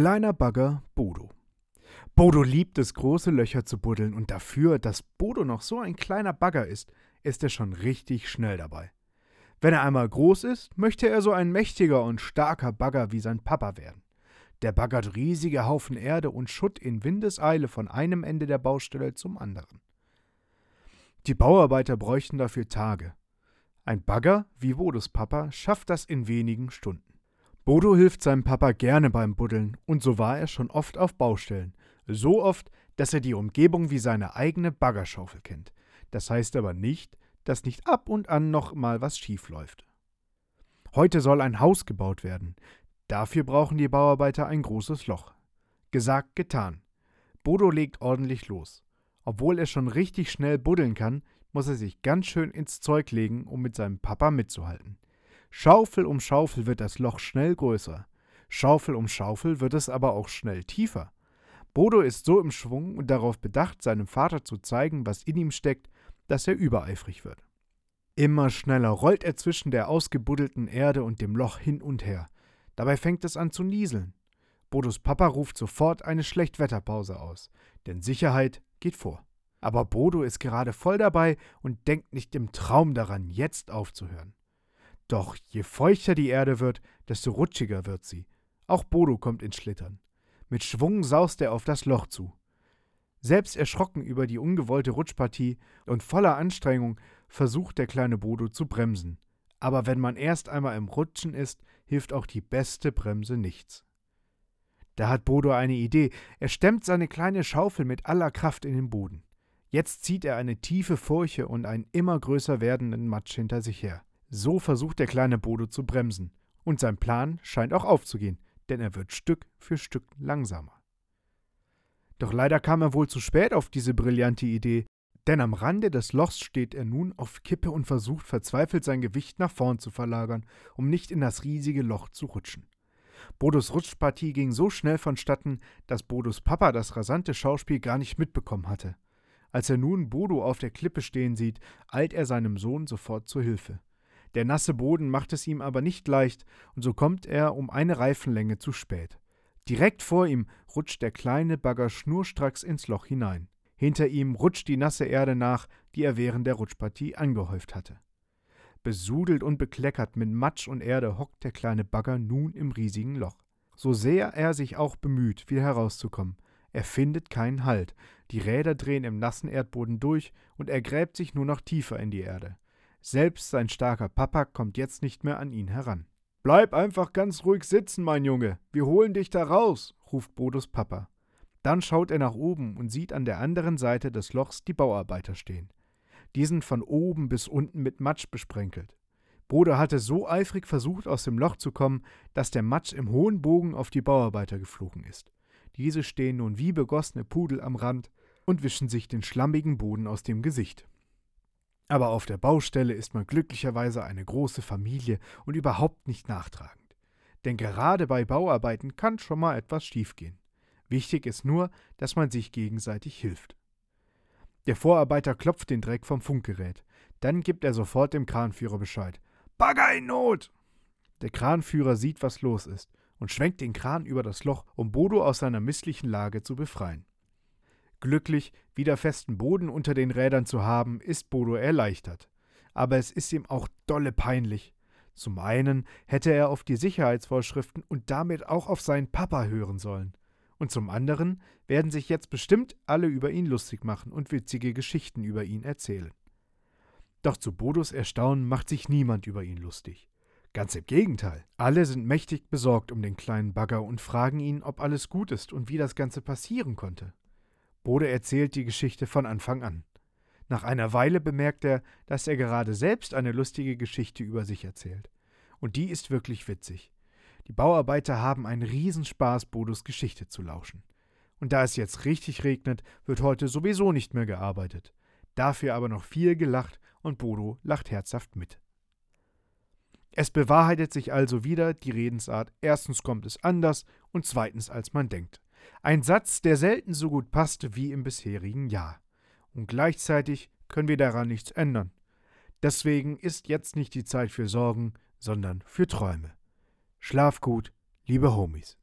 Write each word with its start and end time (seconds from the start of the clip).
Kleiner 0.00 0.32
Bagger 0.32 0.82
Bodo. 0.94 1.28
Bodo 2.16 2.42
liebt 2.42 2.78
es, 2.78 2.94
große 2.94 3.30
Löcher 3.30 3.66
zu 3.66 3.76
buddeln, 3.76 4.14
und 4.14 4.30
dafür, 4.30 4.78
dass 4.78 5.02
Bodo 5.02 5.44
noch 5.44 5.60
so 5.60 5.78
ein 5.78 5.94
kleiner 5.94 6.32
Bagger 6.32 6.66
ist, 6.66 6.90
ist 7.22 7.42
er 7.42 7.50
schon 7.50 7.74
richtig 7.74 8.30
schnell 8.30 8.56
dabei. 8.56 8.92
Wenn 9.60 9.74
er 9.74 9.82
einmal 9.82 10.08
groß 10.08 10.44
ist, 10.44 10.74
möchte 10.78 11.06
er 11.06 11.20
so 11.20 11.32
ein 11.32 11.52
mächtiger 11.52 12.02
und 12.02 12.22
starker 12.22 12.72
Bagger 12.72 13.12
wie 13.12 13.20
sein 13.20 13.40
Papa 13.40 13.76
werden. 13.76 14.00
Der 14.62 14.72
baggert 14.72 15.16
riesige 15.16 15.66
Haufen 15.66 15.98
Erde 15.98 16.30
und 16.30 16.48
Schutt 16.48 16.78
in 16.78 17.04
Windeseile 17.04 17.68
von 17.68 17.86
einem 17.86 18.24
Ende 18.24 18.46
der 18.46 18.56
Baustelle 18.56 19.12
zum 19.12 19.36
anderen. 19.36 19.82
Die 21.26 21.34
Bauarbeiter 21.34 21.98
bräuchten 21.98 22.38
dafür 22.38 22.66
Tage. 22.70 23.12
Ein 23.84 24.02
Bagger, 24.02 24.46
wie 24.58 24.72
Bodos 24.72 25.10
Papa, 25.10 25.52
schafft 25.52 25.90
das 25.90 26.06
in 26.06 26.26
wenigen 26.26 26.70
Stunden. 26.70 27.09
Bodo 27.64 27.94
hilft 27.94 28.22
seinem 28.22 28.42
Papa 28.42 28.72
gerne 28.72 29.10
beim 29.10 29.34
Buddeln, 29.36 29.76
und 29.86 30.02
so 30.02 30.18
war 30.18 30.38
er 30.38 30.46
schon 30.46 30.70
oft 30.70 30.98
auf 30.98 31.14
Baustellen. 31.14 31.74
So 32.06 32.42
oft, 32.42 32.70
dass 32.96 33.14
er 33.14 33.20
die 33.20 33.34
Umgebung 33.34 33.90
wie 33.90 33.98
seine 33.98 34.34
eigene 34.34 34.72
Baggerschaufel 34.72 35.40
kennt. 35.42 35.72
Das 36.10 36.30
heißt 36.30 36.56
aber 36.56 36.74
nicht, 36.74 37.16
dass 37.44 37.64
nicht 37.64 37.86
ab 37.86 38.08
und 38.08 38.28
an 38.28 38.50
noch 38.50 38.74
mal 38.74 39.00
was 39.00 39.18
schief 39.18 39.48
läuft. 39.48 39.86
Heute 40.94 41.20
soll 41.20 41.40
ein 41.40 41.60
Haus 41.60 41.86
gebaut 41.86 42.24
werden. 42.24 42.56
Dafür 43.06 43.44
brauchen 43.44 43.78
die 43.78 43.88
Bauarbeiter 43.88 44.46
ein 44.46 44.62
großes 44.62 45.06
Loch. 45.06 45.34
Gesagt, 45.90 46.36
getan. 46.36 46.82
Bodo 47.42 47.70
legt 47.70 48.00
ordentlich 48.00 48.48
los. 48.48 48.82
Obwohl 49.24 49.58
er 49.58 49.66
schon 49.66 49.88
richtig 49.88 50.30
schnell 50.30 50.58
buddeln 50.58 50.94
kann, 50.94 51.22
muss 51.52 51.68
er 51.68 51.74
sich 51.74 52.02
ganz 52.02 52.26
schön 52.26 52.50
ins 52.50 52.80
Zeug 52.80 53.10
legen, 53.10 53.44
um 53.46 53.60
mit 53.60 53.74
seinem 53.74 53.98
Papa 53.98 54.30
mitzuhalten. 54.30 54.98
Schaufel 55.50 56.06
um 56.06 56.20
Schaufel 56.20 56.66
wird 56.66 56.80
das 56.80 56.98
Loch 56.98 57.18
schnell 57.18 57.54
größer. 57.54 58.06
Schaufel 58.48 58.94
um 58.94 59.08
Schaufel 59.08 59.60
wird 59.60 59.74
es 59.74 59.88
aber 59.88 60.12
auch 60.12 60.28
schnell 60.28 60.64
tiefer. 60.64 61.12
Bodo 61.74 62.00
ist 62.00 62.24
so 62.24 62.40
im 62.40 62.50
Schwung 62.50 62.96
und 62.96 63.08
darauf 63.08 63.38
bedacht, 63.38 63.82
seinem 63.82 64.06
Vater 64.06 64.44
zu 64.44 64.58
zeigen, 64.58 65.06
was 65.06 65.22
in 65.22 65.36
ihm 65.36 65.50
steckt, 65.50 65.88
dass 66.26 66.48
er 66.48 66.54
übereifrig 66.54 67.24
wird. 67.24 67.44
Immer 68.16 68.50
schneller 68.50 68.90
rollt 68.90 69.24
er 69.24 69.36
zwischen 69.36 69.70
der 69.70 69.88
ausgebuddelten 69.88 70.66
Erde 70.66 71.04
und 71.04 71.20
dem 71.20 71.36
Loch 71.36 71.58
hin 71.58 71.80
und 71.80 72.04
her. 72.04 72.28
Dabei 72.76 72.96
fängt 72.96 73.24
es 73.24 73.36
an 73.36 73.50
zu 73.50 73.62
nieseln. 73.62 74.14
Bodos 74.68 74.98
Papa 74.98 75.26
ruft 75.26 75.58
sofort 75.58 76.04
eine 76.04 76.22
Schlechtwetterpause 76.22 77.20
aus, 77.20 77.50
denn 77.86 78.02
Sicherheit 78.02 78.62
geht 78.78 78.96
vor. 78.96 79.24
Aber 79.60 79.84
Bodo 79.84 80.22
ist 80.22 80.40
gerade 80.40 80.72
voll 80.72 80.98
dabei 80.98 81.36
und 81.60 81.86
denkt 81.86 82.12
nicht 82.14 82.34
im 82.34 82.52
Traum 82.52 82.94
daran, 82.94 83.28
jetzt 83.28 83.70
aufzuhören. 83.70 84.34
Doch 85.10 85.36
je 85.48 85.64
feuchter 85.64 86.14
die 86.14 86.28
Erde 86.28 86.60
wird, 86.60 86.80
desto 87.08 87.32
rutschiger 87.32 87.84
wird 87.84 88.04
sie. 88.04 88.28
Auch 88.68 88.84
Bodo 88.84 89.18
kommt 89.18 89.42
ins 89.42 89.56
Schlittern. 89.56 89.98
Mit 90.48 90.62
Schwung 90.62 91.02
saust 91.02 91.40
er 91.40 91.52
auf 91.52 91.64
das 91.64 91.84
Loch 91.84 92.06
zu. 92.06 92.32
Selbst 93.20 93.56
erschrocken 93.56 94.02
über 94.02 94.28
die 94.28 94.38
ungewollte 94.38 94.92
Rutschpartie 94.92 95.58
und 95.84 96.04
voller 96.04 96.36
Anstrengung 96.36 97.00
versucht 97.26 97.78
der 97.78 97.88
kleine 97.88 98.18
Bodo 98.18 98.46
zu 98.46 98.66
bremsen. 98.66 99.18
Aber 99.58 99.84
wenn 99.86 99.98
man 99.98 100.14
erst 100.14 100.48
einmal 100.48 100.76
im 100.76 100.86
Rutschen 100.86 101.34
ist, 101.34 101.64
hilft 101.86 102.12
auch 102.12 102.26
die 102.26 102.40
beste 102.40 102.92
Bremse 102.92 103.36
nichts. 103.36 103.84
Da 104.94 105.08
hat 105.08 105.24
Bodo 105.24 105.50
eine 105.50 105.74
Idee. 105.74 106.10
Er 106.38 106.48
stemmt 106.48 106.84
seine 106.84 107.08
kleine 107.08 107.42
Schaufel 107.42 107.84
mit 107.84 108.06
aller 108.06 108.30
Kraft 108.30 108.64
in 108.64 108.74
den 108.74 108.90
Boden. 108.90 109.24
Jetzt 109.70 110.04
zieht 110.04 110.24
er 110.24 110.36
eine 110.36 110.58
tiefe 110.58 110.96
Furche 110.96 111.48
und 111.48 111.66
einen 111.66 111.88
immer 111.90 112.20
größer 112.20 112.60
werdenden 112.60 113.08
Matsch 113.08 113.34
hinter 113.34 113.60
sich 113.60 113.82
her. 113.82 114.04
So 114.30 114.60
versucht 114.60 115.00
der 115.00 115.06
kleine 115.06 115.38
Bodo 115.38 115.66
zu 115.66 115.84
bremsen. 115.84 116.32
Und 116.62 116.78
sein 116.78 116.96
Plan 116.96 117.40
scheint 117.42 117.72
auch 117.72 117.84
aufzugehen, 117.84 118.38
denn 118.68 118.80
er 118.80 118.94
wird 118.94 119.12
Stück 119.12 119.46
für 119.58 119.76
Stück 119.76 120.04
langsamer. 120.18 120.80
Doch 122.18 122.32
leider 122.32 122.60
kam 122.60 122.82
er 122.82 122.94
wohl 122.94 123.08
zu 123.08 123.18
spät 123.18 123.52
auf 123.52 123.70
diese 123.70 123.94
brillante 123.94 124.46
Idee, 124.46 124.86
denn 125.26 125.40
am 125.40 125.54
Rande 125.54 125.90
des 125.90 126.12
Lochs 126.12 126.38
steht 126.38 126.74
er 126.74 126.84
nun 126.84 127.12
auf 127.16 127.42
Kippe 127.42 127.70
und 127.70 127.86
versucht 127.86 128.26
verzweifelt 128.26 128.84
sein 128.84 129.00
Gewicht 129.00 129.38
nach 129.38 129.50
vorn 129.50 129.78
zu 129.78 129.90
verlagern, 129.90 130.46
um 130.76 130.88
nicht 130.88 131.10
in 131.10 131.20
das 131.20 131.44
riesige 131.44 131.82
Loch 131.82 132.08
zu 132.08 132.26
rutschen. 132.26 132.66
Bodos 133.38 133.74
Rutschpartie 133.74 134.32
ging 134.32 134.52
so 134.52 134.70
schnell 134.70 134.98
vonstatten, 134.98 135.60
dass 135.86 136.02
Bodos 136.02 136.40
Papa 136.40 136.72
das 136.72 136.96
rasante 136.96 137.34
Schauspiel 137.34 137.80
gar 137.80 137.98
nicht 137.98 138.18
mitbekommen 138.18 138.68
hatte. 138.68 138.96
Als 139.52 139.68
er 139.68 139.76
nun 139.76 140.10
Bodo 140.10 140.44
auf 140.44 140.58
der 140.58 140.70
Klippe 140.70 141.02
stehen 141.02 141.36
sieht, 141.36 141.58
eilt 141.88 142.12
er 142.12 142.26
seinem 142.26 142.56
Sohn 142.56 142.86
sofort 142.86 143.28
zur 143.28 143.42
Hilfe. 143.42 143.80
Der 144.34 144.44
nasse 144.44 144.74
Boden 144.74 145.10
macht 145.10 145.32
es 145.32 145.46
ihm 145.46 145.60
aber 145.60 145.80
nicht 145.80 146.06
leicht, 146.08 146.44
und 146.74 146.82
so 146.82 146.94
kommt 146.94 147.26
er 147.26 147.56
um 147.56 147.70
eine 147.70 147.98
Reifenlänge 147.98 148.58
zu 148.58 148.72
spät. 148.72 149.18
Direkt 149.68 150.02
vor 150.02 150.26
ihm 150.26 150.46
rutscht 150.74 151.02
der 151.02 151.10
kleine 151.10 151.58
Bagger 151.58 151.90
schnurstracks 151.90 152.62
ins 152.62 152.88
Loch 152.88 153.06
hinein. 153.06 153.48
Hinter 153.76 154.08
ihm 154.08 154.34
rutscht 154.34 154.68
die 154.68 154.76
nasse 154.76 155.04
Erde 155.04 155.34
nach, 155.34 155.66
die 155.94 156.04
er 156.04 156.16
während 156.16 156.46
der 156.46 156.54
Rutschpartie 156.54 157.16
angehäuft 157.16 157.74
hatte. 157.74 157.98
Besudelt 158.82 159.42
und 159.42 159.58
bekleckert 159.58 160.16
mit 160.16 160.30
Matsch 160.30 160.68
und 160.68 160.80
Erde 160.80 161.18
hockt 161.18 161.44
der 161.44 161.52
kleine 161.52 161.84
Bagger 161.84 162.18
nun 162.18 162.52
im 162.54 162.72
riesigen 162.72 163.14
Loch. 163.14 163.42
So 163.76 163.92
sehr 163.92 164.28
er 164.28 164.54
sich 164.54 164.76
auch 164.76 164.96
bemüht, 164.96 165.48
wieder 165.50 165.62
herauszukommen, 165.62 166.36
er 166.72 166.84
findet 166.84 167.30
keinen 167.30 167.64
Halt. 167.64 167.94
Die 168.30 168.38
Räder 168.38 168.74
drehen 168.74 169.04
im 169.04 169.18
nassen 169.18 169.48
Erdboden 169.48 169.98
durch 169.98 170.32
und 170.56 170.70
er 170.70 170.82
gräbt 170.82 171.16
sich 171.16 171.34
nur 171.34 171.44
noch 171.44 171.60
tiefer 171.60 171.98
in 171.98 172.10
die 172.10 172.20
Erde. 172.20 172.56
Selbst 173.00 173.50
sein 173.50 173.68
starker 173.68 174.08
Papa 174.08 174.44
kommt 174.44 174.76
jetzt 174.76 175.02
nicht 175.02 175.24
mehr 175.24 175.38
an 175.38 175.52
ihn 175.52 175.68
heran. 175.68 176.06
Bleib 176.42 176.74
einfach 176.74 177.12
ganz 177.12 177.44
ruhig 177.44 177.64
sitzen, 177.64 178.04
mein 178.04 178.24
Junge. 178.24 178.58
Wir 178.72 178.86
holen 178.86 179.14
dich 179.14 179.30
da 179.30 179.42
raus, 179.44 179.94
ruft 180.12 180.34
Bodos 180.34 180.66
Papa. 180.66 181.08
Dann 181.62 181.82
schaut 181.82 182.10
er 182.10 182.18
nach 182.18 182.34
oben 182.34 182.76
und 182.76 182.90
sieht 182.90 183.12
an 183.12 183.24
der 183.24 183.38
anderen 183.38 183.76
Seite 183.76 184.10
des 184.10 184.32
Lochs 184.32 184.64
die 184.64 184.72
Bauarbeiter 184.72 185.34
stehen. 185.34 185.70
Die 186.34 186.46
sind 186.46 186.64
von 186.64 186.82
oben 186.82 187.28
bis 187.28 187.48
unten 187.48 187.82
mit 187.82 188.00
Matsch 188.00 188.26
besprenkelt. 188.30 188.94
Bodo 189.48 189.76
hatte 189.76 189.98
so 189.98 190.28
eifrig 190.28 190.66
versucht, 190.66 191.08
aus 191.08 191.24
dem 191.24 191.38
Loch 191.38 191.56
zu 191.56 191.72
kommen, 191.72 192.04
dass 192.34 192.50
der 192.50 192.62
Matsch 192.62 192.92
im 192.92 193.10
hohen 193.10 193.42
Bogen 193.42 193.74
auf 193.74 193.90
die 193.90 194.00
Bauarbeiter 194.00 194.58
geflogen 194.58 195.04
ist. 195.04 195.32
Diese 195.76 196.02
stehen 196.02 196.36
nun 196.36 196.56
wie 196.56 196.72
begossene 196.72 197.24
Pudel 197.24 197.60
am 197.60 197.76
Rand 197.76 198.10
und 198.46 198.62
wischen 198.62 198.88
sich 198.88 199.08
den 199.08 199.22
schlammigen 199.22 199.76
Boden 199.76 200.06
aus 200.06 200.22
dem 200.22 200.40
Gesicht. 200.40 200.86
Aber 201.90 202.10
auf 202.10 202.24
der 202.24 202.38
Baustelle 202.38 202.94
ist 202.94 203.14
man 203.14 203.26
glücklicherweise 203.26 204.04
eine 204.04 204.24
große 204.24 204.62
Familie 204.62 205.18
und 205.44 205.56
überhaupt 205.56 206.06
nicht 206.06 206.28
nachtragend. 206.28 206.96
Denn 207.44 207.56
gerade 207.56 208.06
bei 208.06 208.24
Bauarbeiten 208.24 208.94
kann 208.94 209.18
schon 209.18 209.40
mal 209.40 209.58
etwas 209.58 209.84
schiefgehen. 209.84 210.38
Wichtig 210.88 211.26
ist 211.26 211.44
nur, 211.44 211.68
dass 211.96 212.14
man 212.14 212.30
sich 212.30 212.52
gegenseitig 212.52 213.18
hilft. 213.18 213.56
Der 214.68 214.76
Vorarbeiter 214.76 215.34
klopft 215.34 215.70
den 215.70 215.80
Dreck 215.80 216.06
vom 216.06 216.20
Funkgerät. 216.20 216.84
Dann 217.18 217.40
gibt 217.40 217.64
er 217.64 217.74
sofort 217.74 218.14
dem 218.14 218.24
Kranführer 218.24 218.78
Bescheid. 218.78 219.20
Bagger 219.58 219.92
in 219.92 220.06
Not! 220.06 220.52
Der 221.22 221.30
Kranführer 221.30 221.96
sieht, 221.96 222.22
was 222.22 222.40
los 222.40 222.68
ist 222.68 222.88
und 223.18 223.32
schwenkt 223.32 223.60
den 223.60 223.72
Kran 223.72 224.06
über 224.06 224.22
das 224.22 224.44
Loch, 224.44 224.64
um 224.76 224.92
Bodo 224.92 225.24
aus 225.24 225.38
seiner 225.38 225.58
misslichen 225.58 226.08
Lage 226.08 226.44
zu 226.44 226.54
befreien. 226.54 227.04
Glücklich, 228.00 228.52
wieder 228.74 228.96
festen 228.96 229.36
Boden 229.36 229.68
unter 229.68 229.94
den 229.94 230.10
Rädern 230.10 230.46
zu 230.46 230.62
haben, 230.62 231.00
ist 231.00 231.30
Bodo 231.30 231.54
erleichtert. 231.54 232.28
Aber 232.72 232.96
es 232.96 233.10
ist 233.10 233.32
ihm 233.32 233.46
auch 233.46 233.68
dolle 233.86 234.12
peinlich. 234.12 234.72
Zum 235.14 235.38
einen 235.38 235.86
hätte 236.06 236.32
er 236.32 236.48
auf 236.48 236.64
die 236.64 236.76
Sicherheitsvorschriften 236.76 237.84
und 237.88 238.10
damit 238.10 238.48
auch 238.48 238.68
auf 238.68 238.80
seinen 238.80 239.08
Papa 239.08 239.44
hören 239.44 239.78
sollen. 239.78 240.14
Und 240.56 240.70
zum 240.70 240.88
anderen 240.88 241.42
werden 241.66 241.90
sich 241.90 242.08
jetzt 242.08 242.30
bestimmt 242.30 242.76
alle 242.86 243.06
über 243.06 243.30
ihn 243.30 243.46
lustig 243.46 243.84
machen 243.84 244.12
und 244.12 244.32
witzige 244.32 244.72
Geschichten 244.72 245.24
über 245.24 245.44
ihn 245.44 245.62
erzählen. 245.62 246.12
Doch 247.22 247.36
zu 247.36 247.52
Bodos 247.52 247.92
Erstaunen 247.92 248.46
macht 248.46 248.70
sich 248.70 248.88
niemand 248.88 249.26
über 249.26 249.42
ihn 249.42 249.58
lustig. 249.58 250.08
Ganz 250.52 250.74
im 250.74 250.86
Gegenteil. 250.86 251.44
Alle 251.58 251.84
sind 251.84 252.06
mächtig 252.06 252.48
besorgt 252.48 252.90
um 252.90 253.02
den 253.02 253.16
kleinen 253.16 253.52
Bagger 253.52 253.82
und 253.82 254.00
fragen 254.00 254.40
ihn, 254.40 254.62
ob 254.62 254.80
alles 254.80 255.08
gut 255.08 255.30
ist 255.32 255.52
und 255.52 255.68
wie 255.68 255.76
das 255.76 255.94
Ganze 255.94 256.22
passieren 256.22 256.76
konnte. 256.76 257.12
Bode 257.82 258.08
erzählt 258.08 258.54
die 258.54 258.64
Geschichte 258.64 259.06
von 259.06 259.26
Anfang 259.26 259.62
an. 259.62 259.84
Nach 260.48 260.64
einer 260.64 260.92
Weile 260.92 261.20
bemerkt 261.20 261.64
er, 261.64 261.82
dass 262.06 262.26
er 262.26 262.36
gerade 262.36 262.74
selbst 262.74 263.14
eine 263.14 263.32
lustige 263.32 263.76
Geschichte 263.76 264.24
über 264.24 264.44
sich 264.44 264.64
erzählt. 264.64 265.10
Und 265.60 265.76
die 265.76 265.90
ist 265.90 266.10
wirklich 266.10 266.48
witzig. 266.48 266.90
Die 267.46 267.52
Bauarbeiter 267.52 268.20
haben 268.20 268.46
einen 268.46 268.62
Riesenspaß, 268.62 269.46
Bodos 269.46 269.84
Geschichte 269.84 270.26
zu 270.26 270.42
lauschen. 270.42 270.82
Und 271.38 271.52
da 271.52 271.62
es 271.62 271.76
jetzt 271.76 272.04
richtig 272.04 272.44
regnet, 272.44 272.82
wird 273.06 273.22
heute 273.22 273.48
sowieso 273.48 273.92
nicht 273.92 274.12
mehr 274.12 274.26
gearbeitet. 274.26 274.92
Dafür 275.34 275.74
aber 275.74 275.88
noch 275.88 276.04
viel 276.04 276.36
gelacht 276.36 276.80
und 277.00 277.18
Bodo 277.18 277.58
lacht 277.62 277.90
herzhaft 277.90 278.36
mit. 278.36 278.60
Es 280.12 280.30
bewahrheitet 280.30 280.92
sich 280.92 281.12
also 281.12 281.44
wieder 281.44 281.72
die 281.72 281.92
Redensart, 281.92 282.52
erstens 282.60 283.02
kommt 283.02 283.24
es 283.26 283.42
anders 283.44 283.84
und 284.10 284.26
zweitens 284.26 284.68
als 284.68 284.92
man 284.92 285.08
denkt. 285.08 285.40
Ein 285.82 286.02
Satz, 286.02 286.42
der 286.42 286.56
selten 286.56 286.94
so 286.94 287.10
gut 287.10 287.30
passte 287.30 287.76
wie 287.76 287.92
im 287.92 288.02
bisherigen 288.02 288.68
Jahr. 288.68 289.00
Und 289.54 289.66
gleichzeitig 289.66 290.50
können 290.68 290.88
wir 290.88 290.96
daran 290.96 291.28
nichts 291.28 291.50
ändern. 291.50 291.92
Deswegen 292.62 293.16
ist 293.18 293.48
jetzt 293.48 293.76
nicht 293.76 293.94
die 293.94 294.04
Zeit 294.04 294.30
für 294.30 294.48
Sorgen, 294.48 294.94
sondern 295.18 295.62
für 295.66 295.86
Träume. 295.86 296.32
Schlaf 296.98 297.40
gut, 297.40 297.72
liebe 298.06 298.34
Homies. 298.34 298.79